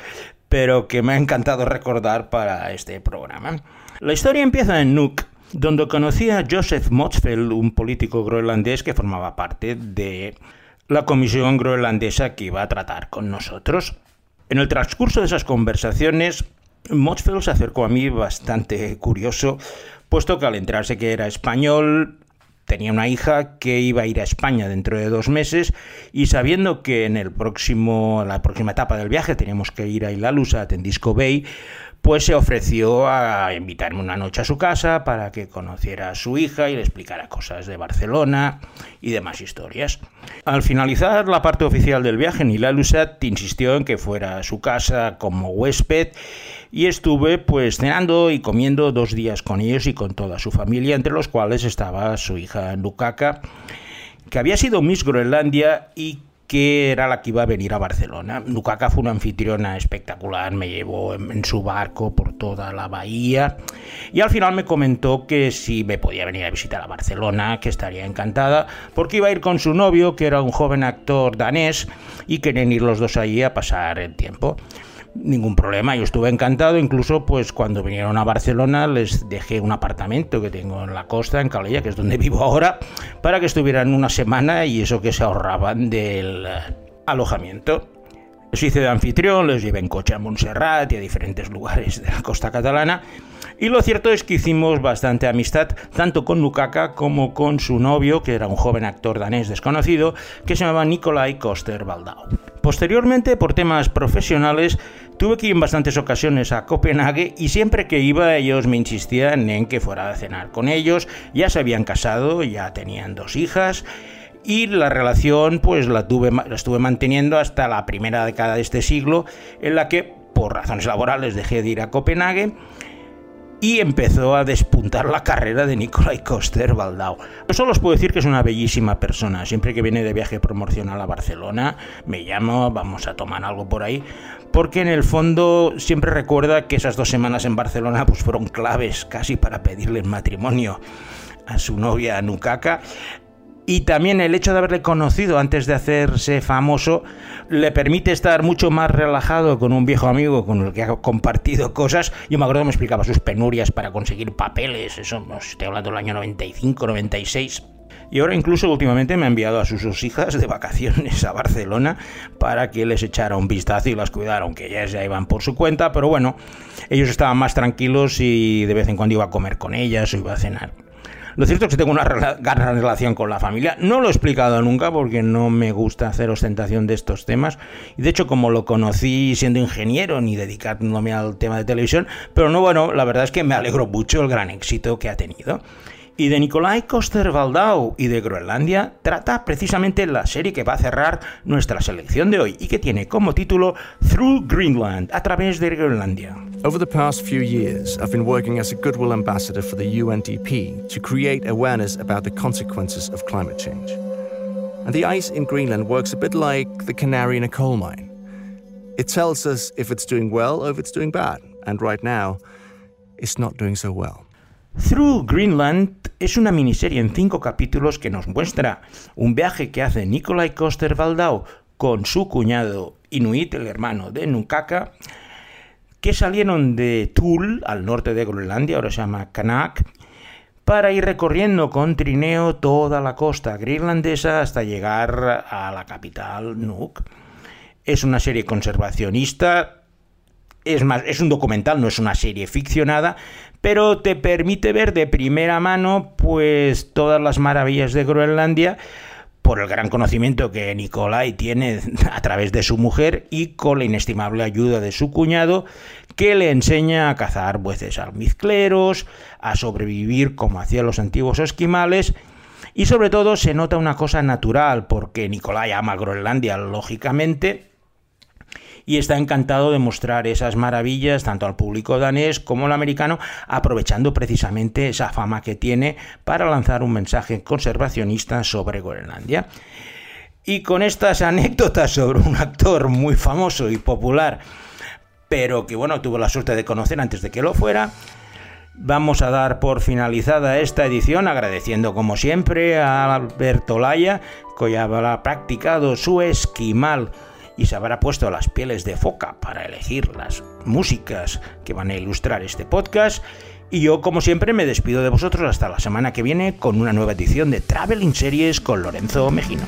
pero 0.49 0.87
que 0.87 1.02
me 1.02 1.14
ha 1.14 1.17
encantado 1.17 1.64
recordar 1.64 2.31
para 2.31 2.73
este 2.73 3.00
programa. 3.00 3.57
La 3.99 4.12
historia 4.12 4.45
empieza 4.45 4.81
en 4.81 4.95
Nuuk, 4.95 5.25
donde 5.52 5.88
conocí 5.88 6.31
a 6.31 6.45
Joseph 6.49 6.88
Motzfeldt, 6.91 7.50
un 7.50 7.75
político 7.75 8.25
groenlandés 8.25 8.85
que 8.85 8.95
formaba 8.95 9.35
parte 9.35 9.75
de 9.75 10.37
la 10.87 11.05
comisión 11.05 11.57
groenlandesa 11.57 12.37
que 12.37 12.45
iba 12.45 12.62
a 12.62 12.69
tratar 12.69 13.11
con 13.11 13.29
nosotros. 13.29 13.97
En 14.52 14.59
el 14.59 14.68
transcurso 14.68 15.21
de 15.21 15.26
esas 15.26 15.44
conversaciones, 15.44 16.44
Motzfeldt 16.90 17.40
se 17.40 17.52
acercó 17.52 17.87
a 17.87 17.88
mí 17.88 18.11
bastante 18.11 18.99
curioso, 18.99 19.56
puesto 20.10 20.38
que 20.38 20.45
al 20.45 20.56
enterarse 20.56 20.99
que 20.99 21.15
era 21.15 21.26
español, 21.26 22.19
tenía 22.67 22.93
una 22.93 23.08
hija 23.08 23.58
que 23.58 23.80
iba 23.80 24.02
a 24.02 24.06
ir 24.06 24.21
a 24.21 24.25
España 24.25 24.69
dentro 24.69 24.99
de 24.99 25.08
dos 25.08 25.30
meses 25.30 25.73
y 26.12 26.26
sabiendo 26.26 26.82
que 26.82 27.06
en 27.06 27.17
el 27.17 27.32
próximo, 27.32 28.26
la 28.28 28.43
próxima 28.43 28.73
etapa 28.73 28.99
del 28.99 29.08
viaje 29.08 29.36
teníamos 29.36 29.71
que 29.71 29.88
ir 29.88 30.04
a 30.04 30.12
Ilalusa, 30.12 30.60
a 30.60 30.69
Tendisco 30.69 31.15
Bay, 31.15 31.47
pues 32.02 32.26
se 32.26 32.34
ofreció 32.34 33.08
a 33.08 33.54
invitarme 33.54 34.00
una 34.00 34.17
noche 34.17 34.41
a 34.41 34.45
su 34.45 34.58
casa 34.58 35.04
para 35.04 35.30
que 35.30 35.49
conociera 35.49 36.10
a 36.10 36.15
su 36.17 36.36
hija 36.36 36.69
y 36.69 36.75
le 36.75 36.80
explicara 36.80 37.28
cosas 37.28 37.67
de 37.67 37.76
Barcelona 37.76 38.60
y 39.00 39.12
demás 39.12 39.41
historias. 39.41 40.00
Al 40.45 40.65
finalizar 40.65 41.28
la 41.28 41.43
parte 41.43 41.65
oficial 41.65 42.02
del 42.02 42.17
viaje, 42.17 42.45
Nila 42.45 42.73
Lusat 42.73 43.23
insistió 43.23 43.76
en 43.76 43.84
que 43.84 43.99
fuera 43.99 44.38
a 44.38 44.43
su 44.43 44.60
casa 44.60 45.17
como 45.19 45.50
huésped 45.50 46.08
y 46.73 46.86
estuve 46.86 47.38
pues 47.38 47.76
cenando 47.76 48.32
y 48.32 48.41
comiendo 48.41 48.91
dos 48.91 49.15
días 49.15 49.43
con 49.43 49.60
ellos 49.60 49.86
y 49.86 49.95
con 49.95 50.15
toda 50.15 50.41
su 50.41 50.50
familia, 50.50 50.97
entre 50.97 51.12
los 51.12 51.28
cuales 51.28 51.62
estaba 51.62 52.17
su 52.17 52.36
hija 52.36 52.75
Nukaka, 52.75 53.43
que 54.28 54.41
había 54.41 54.56
sido 54.56 54.82
Miss 54.82 55.04
Groenlandia 55.04 55.91
y 55.95 56.19
que 56.52 56.93
era 56.93 57.08
la 57.08 57.23
que 57.23 57.30
iba 57.30 57.45
a 57.45 57.47
venir 57.47 57.73
a 57.73 57.78
Barcelona. 57.78 58.43
Nukaka 58.45 58.91
fue 58.91 59.00
una 59.00 59.10
anfitriona 59.10 59.78
espectacular, 59.78 60.52
me 60.52 60.69
llevó 60.69 61.15
en, 61.15 61.43
su 61.47 61.62
barco 61.62 62.15
por 62.15 62.34
toda 62.34 62.75
la 62.75 62.88
bahía 62.88 63.56
y 64.12 64.21
al 64.21 64.28
final 64.28 64.54
me 64.54 64.67
comentó 64.67 65.26
que 65.26 65.50
si 65.50 65.82
me 65.82 65.97
podía 65.97 66.26
venir 66.26 66.45
a 66.45 66.50
visitar 66.50 66.82
a 66.82 66.86
Barcelona, 66.86 67.58
que 67.58 67.71
estaría 67.71 68.04
encantada, 68.04 68.67
porque 68.93 69.17
iba 69.17 69.28
a 69.28 69.30
ir 69.30 69.41
con 69.41 69.60
su 69.60 69.73
novio, 69.73 70.15
que 70.15 70.26
era 70.26 70.43
un 70.43 70.50
joven 70.50 70.84
actor 70.84 71.38
danés, 71.38 71.88
y 72.26 72.41
querían 72.41 72.71
ir 72.71 72.82
los 72.82 72.99
dos 72.99 73.17
allí 73.17 73.43
a 73.43 73.54
pasar 73.54 73.99
el 73.99 74.15
tiempo 74.15 74.58
ningún 75.14 75.56
problema, 75.56 75.96
yo 75.96 76.04
estuve 76.04 76.28
encantado, 76.28 76.78
incluso 76.78 77.26
pues 77.26 77.52
cuando 77.52 77.82
vinieron 77.82 78.16
a 78.18 78.25
Barcelona 78.25 78.86
les 78.86 79.28
dejé 79.28 79.60
un 79.60 79.72
apartamento 79.72 80.40
que 80.40 80.50
tengo 80.50 80.82
en 80.82 80.94
la 80.94 81.06
costa, 81.06 81.40
en 81.40 81.48
Calella, 81.48 81.82
que 81.82 81.90
es 81.90 81.96
donde 81.96 82.16
vivo 82.18 82.42
ahora, 82.42 82.78
para 83.20 83.40
que 83.40 83.46
estuvieran 83.46 83.94
una 83.94 84.08
semana 84.08 84.64
y 84.66 84.82
eso 84.82 85.00
que 85.00 85.12
se 85.12 85.25
ahorraban 85.25 85.90
del 85.90 86.46
eh, 86.46 86.75
alojamiento. 87.06 87.88
Les 88.52 88.62
hice 88.62 88.80
de 88.80 88.88
anfitrión, 88.88 89.46
les 89.46 89.62
llevé 89.62 89.78
en 89.78 89.88
coche 89.88 90.14
a 90.14 90.18
Montserrat 90.18 90.92
y 90.92 90.96
a 90.96 91.00
diferentes 91.00 91.48
lugares 91.48 92.02
de 92.02 92.10
la 92.10 92.20
costa 92.22 92.50
catalana. 92.50 93.00
Y 93.58 93.70
lo 93.70 93.80
cierto 93.80 94.10
es 94.10 94.25
que 94.25 94.34
hicimos 94.34 94.82
bastante 94.82 95.26
amistad, 95.26 95.68
tanto 95.94 96.26
con 96.26 96.42
Nukaka 96.42 96.94
como 96.94 97.32
con 97.32 97.60
su 97.60 97.78
novio, 97.78 98.22
que 98.22 98.34
era 98.34 98.48
un 98.48 98.56
joven 98.56 98.84
actor 98.84 99.18
danés 99.18 99.48
desconocido, 99.48 100.14
que 100.44 100.54
se 100.54 100.64
llamaba 100.64 100.84
Nikolai 100.84 101.38
Koster-Baldau. 101.38 102.51
Posteriormente, 102.62 103.36
por 103.36 103.54
temas 103.54 103.88
profesionales, 103.88 104.78
tuve 105.18 105.36
que 105.36 105.46
ir 105.46 105.52
en 105.52 105.60
bastantes 105.60 105.96
ocasiones 105.96 106.52
a 106.52 106.64
Copenhague 106.64 107.34
y 107.36 107.48
siempre 107.48 107.88
que 107.88 107.98
iba 107.98 108.36
ellos 108.36 108.68
me 108.68 108.76
insistían 108.76 109.50
en 109.50 109.66
que 109.66 109.80
fuera 109.80 110.10
a 110.10 110.14
cenar 110.14 110.50
con 110.52 110.68
ellos. 110.68 111.08
Ya 111.34 111.50
se 111.50 111.58
habían 111.58 111.82
casado, 111.82 112.44
ya 112.44 112.72
tenían 112.72 113.16
dos 113.16 113.34
hijas 113.34 113.84
y 114.44 114.68
la 114.68 114.88
relación 114.88 115.58
pues 115.58 115.88
la, 115.88 116.06
tuve, 116.06 116.30
la 116.30 116.54
estuve 116.54 116.78
manteniendo 116.78 117.38
hasta 117.38 117.66
la 117.66 117.84
primera 117.84 118.25
década 118.25 118.54
de 118.54 118.60
este 118.60 118.80
siglo 118.80 119.25
en 119.60 119.75
la 119.75 119.88
que 119.88 120.04
por 120.32 120.54
razones 120.54 120.86
laborales 120.86 121.34
dejé 121.34 121.62
de 121.62 121.68
ir 121.68 121.80
a 121.80 121.90
Copenhague 121.90 122.52
y 123.62 123.78
empezó 123.78 124.34
a 124.34 124.44
despuntar 124.44 125.06
la 125.06 125.22
carrera 125.22 125.66
de 125.66 125.76
Nikolai 125.76 126.25
Koster 126.25 126.75
Baldau. 126.75 127.16
Yo 127.46 127.54
solo 127.54 127.70
os 127.70 127.78
puedo 127.78 127.94
decir 127.94 128.12
que 128.12 128.18
es 128.18 128.25
una 128.25 128.42
bellísima 128.42 128.98
persona. 128.98 129.46
Siempre 129.46 129.72
que 129.72 129.82
viene 129.82 130.02
de 130.02 130.12
viaje 130.12 130.40
promocional 130.40 131.00
a 131.00 131.06
Barcelona, 131.06 131.76
me 132.04 132.22
llamo, 132.22 132.72
vamos 132.72 133.06
a 133.06 133.14
tomar 133.14 133.44
algo 133.44 133.68
por 133.68 133.84
ahí, 133.84 134.02
porque 134.50 134.80
en 134.80 134.88
el 134.88 135.04
fondo 135.04 135.75
siempre 135.76 136.10
recuerda 136.10 136.66
que 136.66 136.75
esas 136.75 136.96
dos 136.96 137.08
semanas 137.08 137.44
en 137.44 137.54
Barcelona 137.54 138.04
pues 138.04 138.25
fueron 138.25 138.48
claves 138.48 139.04
casi 139.04 139.36
para 139.36 139.62
pedirle 139.62 140.02
matrimonio 140.02 140.80
a 141.46 141.60
su 141.60 141.78
novia 141.78 142.20
Nukaka 142.20 142.80
y 143.66 143.82
también 143.82 144.20
el 144.20 144.34
hecho 144.34 144.52
de 144.52 144.58
haberle 144.58 144.82
conocido 144.82 145.38
antes 145.38 145.66
de 145.66 145.75
hacerse 145.75 146.40
famoso 146.40 147.04
le 147.48 147.70
permite 147.70 148.12
estar 148.12 148.42
mucho 148.42 148.70
más 148.70 148.90
relajado 148.90 149.58
con 149.58 149.72
un 149.72 149.86
viejo 149.86 150.08
amigo 150.08 150.44
con 150.44 150.66
el 150.66 150.72
que 150.72 150.82
ha 150.82 150.96
compartido 150.96 151.72
cosas. 151.75 152.12
Yo 152.28 152.38
me 152.38 152.44
acuerdo 152.44 152.62
que 152.62 152.66
me 152.66 152.70
explicaba 152.70 153.04
sus 153.04 153.20
penurias 153.20 153.70
para 153.70 153.92
conseguir 153.92 154.34
papeles, 154.34 154.98
eso 154.98 155.20
no 155.20 155.38
estoy 155.38 155.68
hablando 155.68 155.90
del 155.90 155.98
año 155.98 156.14
95, 156.14 156.86
96. 156.86 157.62
Y 158.10 158.20
ahora 158.20 158.34
incluso 158.34 158.70
últimamente 158.70 159.16
me 159.16 159.25
ha 159.25 159.28
enviado 159.28 159.58
a 159.58 159.64
sus 159.64 159.82
dos 159.82 160.02
hijas 160.04 160.38
de 160.38 160.46
vacaciones 160.46 161.25
a 161.25 161.32
Barcelona 161.32 161.96
para 162.38 162.70
que 162.70 162.84
les 162.84 163.02
echara 163.02 163.38
un 163.38 163.48
vistazo 163.48 163.88
y 163.88 163.94
las 163.94 164.10
cuidara, 164.10 164.44
aunque 164.44 164.66
ellas 164.66 164.92
ya 164.92 165.02
iban 165.02 165.26
por 165.26 165.42
su 165.42 165.54
cuenta, 165.54 165.92
pero 165.92 166.08
bueno, 166.08 166.36
ellos 166.90 167.08
estaban 167.08 167.38
más 167.38 167.54
tranquilos 167.54 168.20
y 168.20 168.66
de 168.66 168.75
vez 168.75 168.88
en 168.88 168.96
cuando 168.96 169.14
iba 169.14 169.25
a 169.25 169.30
comer 169.30 169.56
con 169.56 169.75
ellas 169.75 170.12
o 170.12 170.18
iba 170.18 170.34
a 170.34 170.36
cenar. 170.36 170.81
Lo 171.36 171.47
cierto 171.47 171.64
es 171.64 171.71
que 171.71 171.76
tengo 171.76 171.90
una 171.90 172.04
gran 172.04 172.75
relación 172.76 173.14
con 173.14 173.30
la 173.30 173.40
familia. 173.40 173.76
No 173.80 174.00
lo 174.00 174.08
he 174.08 174.10
explicado 174.10 174.60
nunca 174.62 174.90
porque 174.90 175.23
no 175.23 175.50
me 175.50 175.73
gusta 175.73 176.08
hacer 176.08 176.30
ostentación 176.30 176.86
de 176.86 176.95
estos 176.95 177.25
temas. 177.25 177.58
Y 177.97 178.02
de 178.02 178.10
hecho, 178.10 178.26
como 178.26 178.50
lo 178.50 178.64
conocí 178.64 179.34
siendo 179.34 179.58
ingeniero 179.58 180.21
ni 180.21 180.36
dedicándome 180.36 181.12
al 181.12 181.36
tema 181.36 181.56
de 181.56 181.64
televisión, 181.64 182.06
pero 182.34 182.50
no, 182.50 182.60
bueno, 182.60 182.92
la 182.92 183.04
verdad 183.04 183.25
es 183.25 183.30
que 183.30 183.45
me 183.45 183.54
alegro 183.54 183.86
mucho 183.86 184.21
el 184.21 184.28
gran 184.28 184.50
éxito 184.50 184.99
que 184.99 185.08
ha 185.08 185.16
tenido. 185.16 185.60
Y 186.23 186.28
de 186.28 186.39
Nikolai 186.39 186.82
Coster-Waldau 186.82 187.97
y 187.99 188.06
de 188.06 188.21
Groenlandia 188.21 188.93
trata 189.02 189.45
precisamente 189.45 190.06
la 190.06 190.25
serie 190.25 190.52
que 190.52 190.63
va 190.63 190.75
a 190.75 190.78
cerrar 190.78 191.19
nuestra 191.45 191.80
selección 191.80 192.30
de 192.30 192.39
hoy 192.39 192.56
y 192.61 192.69
que 192.69 192.78
tiene 192.78 193.08
como 193.08 193.35
título 193.35 193.75
Through 194.08 194.47
Greenland, 194.47 195.11
a 195.13 195.21
través 195.25 195.58
de 195.58 195.71
Groenlandia. 195.71 196.37
Over 196.63 196.78
the 196.78 196.87
past 196.87 197.23
few 197.23 197.41
years, 197.41 197.99
I've 197.99 198.13
been 198.13 198.25
working 198.25 198.61
as 198.61 198.71
a 198.71 198.76
goodwill 198.76 199.13
ambassador 199.13 199.63
for 199.63 199.75
the 199.75 200.00
UNDP 200.00 200.89
to 200.91 201.00
create 201.00 201.45
awareness 201.49 201.97
about 201.97 202.23
the 202.23 202.30
consequences 202.30 203.08
of 203.08 203.26
climate 203.26 203.58
change. 203.58 203.91
And 204.87 204.95
the 204.95 205.04
ice 205.04 205.28
in 205.28 205.45
Greenland 205.45 205.89
works 205.89 206.13
a 206.13 206.17
bit 206.17 206.35
like 206.35 206.87
the 206.87 206.95
canary 206.95 207.37
in 207.37 207.43
a 207.43 207.49
coal 207.49 207.76
mine. 207.76 208.08
It 208.97 209.08
tells 209.08 209.45
us 209.45 209.73
if 209.76 209.91
it's 209.91 210.06
doing 210.06 210.30
well 210.30 210.65
or 210.65 210.71
if 210.71 210.78
it's 210.78 210.93
doing 210.93 211.11
bad, 211.11 211.41
and 211.67 211.82
right 211.82 212.00
now, 212.04 212.39
it's 213.19 213.41
not 213.41 213.56
doing 213.56 213.75
so 213.75 213.91
well. 213.91 214.25
Through 214.75 215.26
Greenland 215.26 216.08
es 216.19 216.39
una 216.39 216.50
miniserie 216.50 216.99
en 216.99 217.15
cinco 217.15 217.41
capítulos 217.41 217.99
que 217.99 218.08
nos 218.08 218.26
muestra 218.26 218.80
un 219.15 219.35
viaje 219.35 219.71
que 219.71 219.82
hace 219.82 220.06
Nikolai 220.06 220.54
Coster-Waldau 220.54 221.45
con 221.76 222.06
su 222.06 222.28
cuñado 222.28 222.97
Inuit, 223.11 223.52
el 223.52 223.67
hermano 223.67 224.11
de 224.11 224.26
Nukaka, 224.26 224.93
que 226.00 226.15
salieron 226.15 226.75
de 226.75 227.13
Thule, 227.15 227.61
al 227.67 227.85
norte 227.85 228.15
de 228.15 228.25
Groenlandia, 228.25 228.76
ahora 228.76 228.91
se 228.91 228.99
llama 228.99 229.30
Kanak, 229.30 229.85
para 230.65 230.91
ir 230.91 231.04
recorriendo 231.04 231.69
con 231.69 231.97
trineo 231.97 232.56
toda 232.56 233.00
la 233.02 233.15
costa 233.15 233.58
greenlandesa 233.58 234.41
hasta 234.41 234.63
llegar 234.63 235.45
a 235.50 235.71
la 235.73 235.85
capital 235.85 236.58
Nuuk. 236.58 237.02
Es 237.85 238.04
una 238.04 238.21
serie 238.21 238.45
conservacionista 238.45 239.81
es 240.64 240.84
más, 240.84 241.02
es 241.06 241.20
un 241.20 241.28
documental, 241.28 241.80
no 241.80 241.88
es 241.88 241.98
una 241.98 242.14
serie 242.14 242.46
ficcionada, 242.46 243.16
pero 243.60 243.98
te 243.98 244.16
permite 244.16 244.72
ver 244.72 244.92
de 244.92 245.06
primera 245.06 245.60
mano 245.60 246.12
pues 246.16 246.92
todas 246.92 247.20
las 247.20 247.38
maravillas 247.38 247.92
de 247.92 248.04
Groenlandia 248.04 248.78
por 249.42 249.60
el 249.60 249.68
gran 249.68 249.88
conocimiento 249.88 250.52
que 250.52 250.75
Nikolai 250.75 251.32
tiene 251.32 251.80
a 252.12 252.20
través 252.20 252.52
de 252.52 252.62
su 252.62 252.78
mujer 252.78 253.26
y 253.30 253.48
con 253.48 253.78
la 253.78 253.84
inestimable 253.84 254.44
ayuda 254.44 254.80
de 254.80 254.92
su 254.92 255.10
cuñado 255.10 255.64
que 256.16 256.34
le 256.34 256.50
enseña 256.50 257.10
a 257.10 257.16
cazar 257.16 257.58
bueces 257.58 257.98
almizcleros, 257.98 259.06
a 259.40 259.56
sobrevivir 259.56 260.34
como 260.34 260.60
hacían 260.60 260.86
los 260.86 260.98
antiguos 260.98 261.38
esquimales. 261.38 262.14
Y 262.75 262.86
sobre 262.86 263.10
todo 263.10 263.36
se 263.36 263.54
nota 263.54 263.76
una 263.76 263.96
cosa 263.96 264.22
natural 264.22 264.86
porque 264.86 265.28
Nikolai 265.28 265.72
ama 265.72 265.96
Groenlandia 265.96 266.56
lógicamente 266.56 267.72
y 268.86 268.99
está 268.99 269.16
encantado 269.16 269.73
de 269.73 269.78
mostrar 269.78 270.26
esas 270.26 270.56
maravillas 270.56 271.25
tanto 271.25 271.47
al 271.47 271.56
público 271.56 271.99
danés 271.99 272.40
como 272.40 272.66
al 272.66 272.73
americano, 272.73 273.18
aprovechando 273.47 274.12
precisamente 274.12 274.88
esa 274.88 275.10
fama 275.10 275.40
que 275.40 275.54
tiene 275.54 275.97
para 276.25 276.50
lanzar 276.50 276.82
un 276.82 276.92
mensaje 276.92 277.42
conservacionista 277.42 278.45
sobre 278.45 278.80
Groenlandia. 278.80 279.47
Y 280.45 280.62
con 280.62 280.82
estas 280.82 281.23
anécdotas 281.23 281.92
sobre 281.92 282.18
un 282.18 282.36
actor 282.36 282.88
muy 282.88 283.14
famoso 283.14 283.71
y 283.71 283.78
popular, 283.78 284.40
pero 285.28 285.66
que 285.66 285.76
bueno, 285.76 286.00
tuvo 286.00 286.18
la 286.18 286.28
suerte 286.28 286.56
de 286.56 286.64
conocer 286.64 287.00
antes 287.00 287.23
de 287.23 287.30
que 287.30 287.42
lo 287.42 287.54
fuera, 287.54 287.90
Vamos 288.75 289.21
a 289.21 289.30
dar 289.30 289.60
por 289.60 289.82
finalizada 289.82 290.58
esta 290.58 290.86
edición 290.86 291.28
agradeciendo 291.28 291.92
como 291.92 292.16
siempre 292.16 292.80
a 292.80 293.14
Alberto 293.14 293.78
Laya, 293.78 294.23
que 294.58 294.73
ya 294.73 294.84
habrá 294.84 295.23
practicado 295.23 295.95
su 295.95 296.23
esquimal 296.23 297.10
y 297.56 297.67
se 297.67 297.76
habrá 297.76 298.00
puesto 298.00 298.30
las 298.30 298.49
pieles 298.49 298.84
de 298.84 298.97
foca 298.97 299.36
para 299.41 299.65
elegir 299.65 300.15
las 300.17 300.43
músicas 300.65 301.41
que 301.65 301.73
van 301.73 301.91
a 301.91 301.97
ilustrar 301.97 302.43
este 302.43 302.65
podcast. 302.65 303.23
Y 303.71 303.80
yo, 303.80 304.00
como 304.00 304.21
siempre, 304.21 304.52
me 304.52 304.67
despido 304.67 305.02
de 305.02 305.08
vosotros 305.08 305.49
hasta 305.49 305.69
la 305.69 305.78
semana 305.78 306.12
que 306.12 306.23
viene 306.23 306.56
con 306.56 306.80
una 306.80 306.93
nueva 306.93 307.12
edición 307.12 307.50
de 307.50 307.60
Traveling 307.60 308.15
Series 308.15 308.60
con 308.60 308.82
Lorenzo 308.82 309.30
Mejino. 309.30 309.62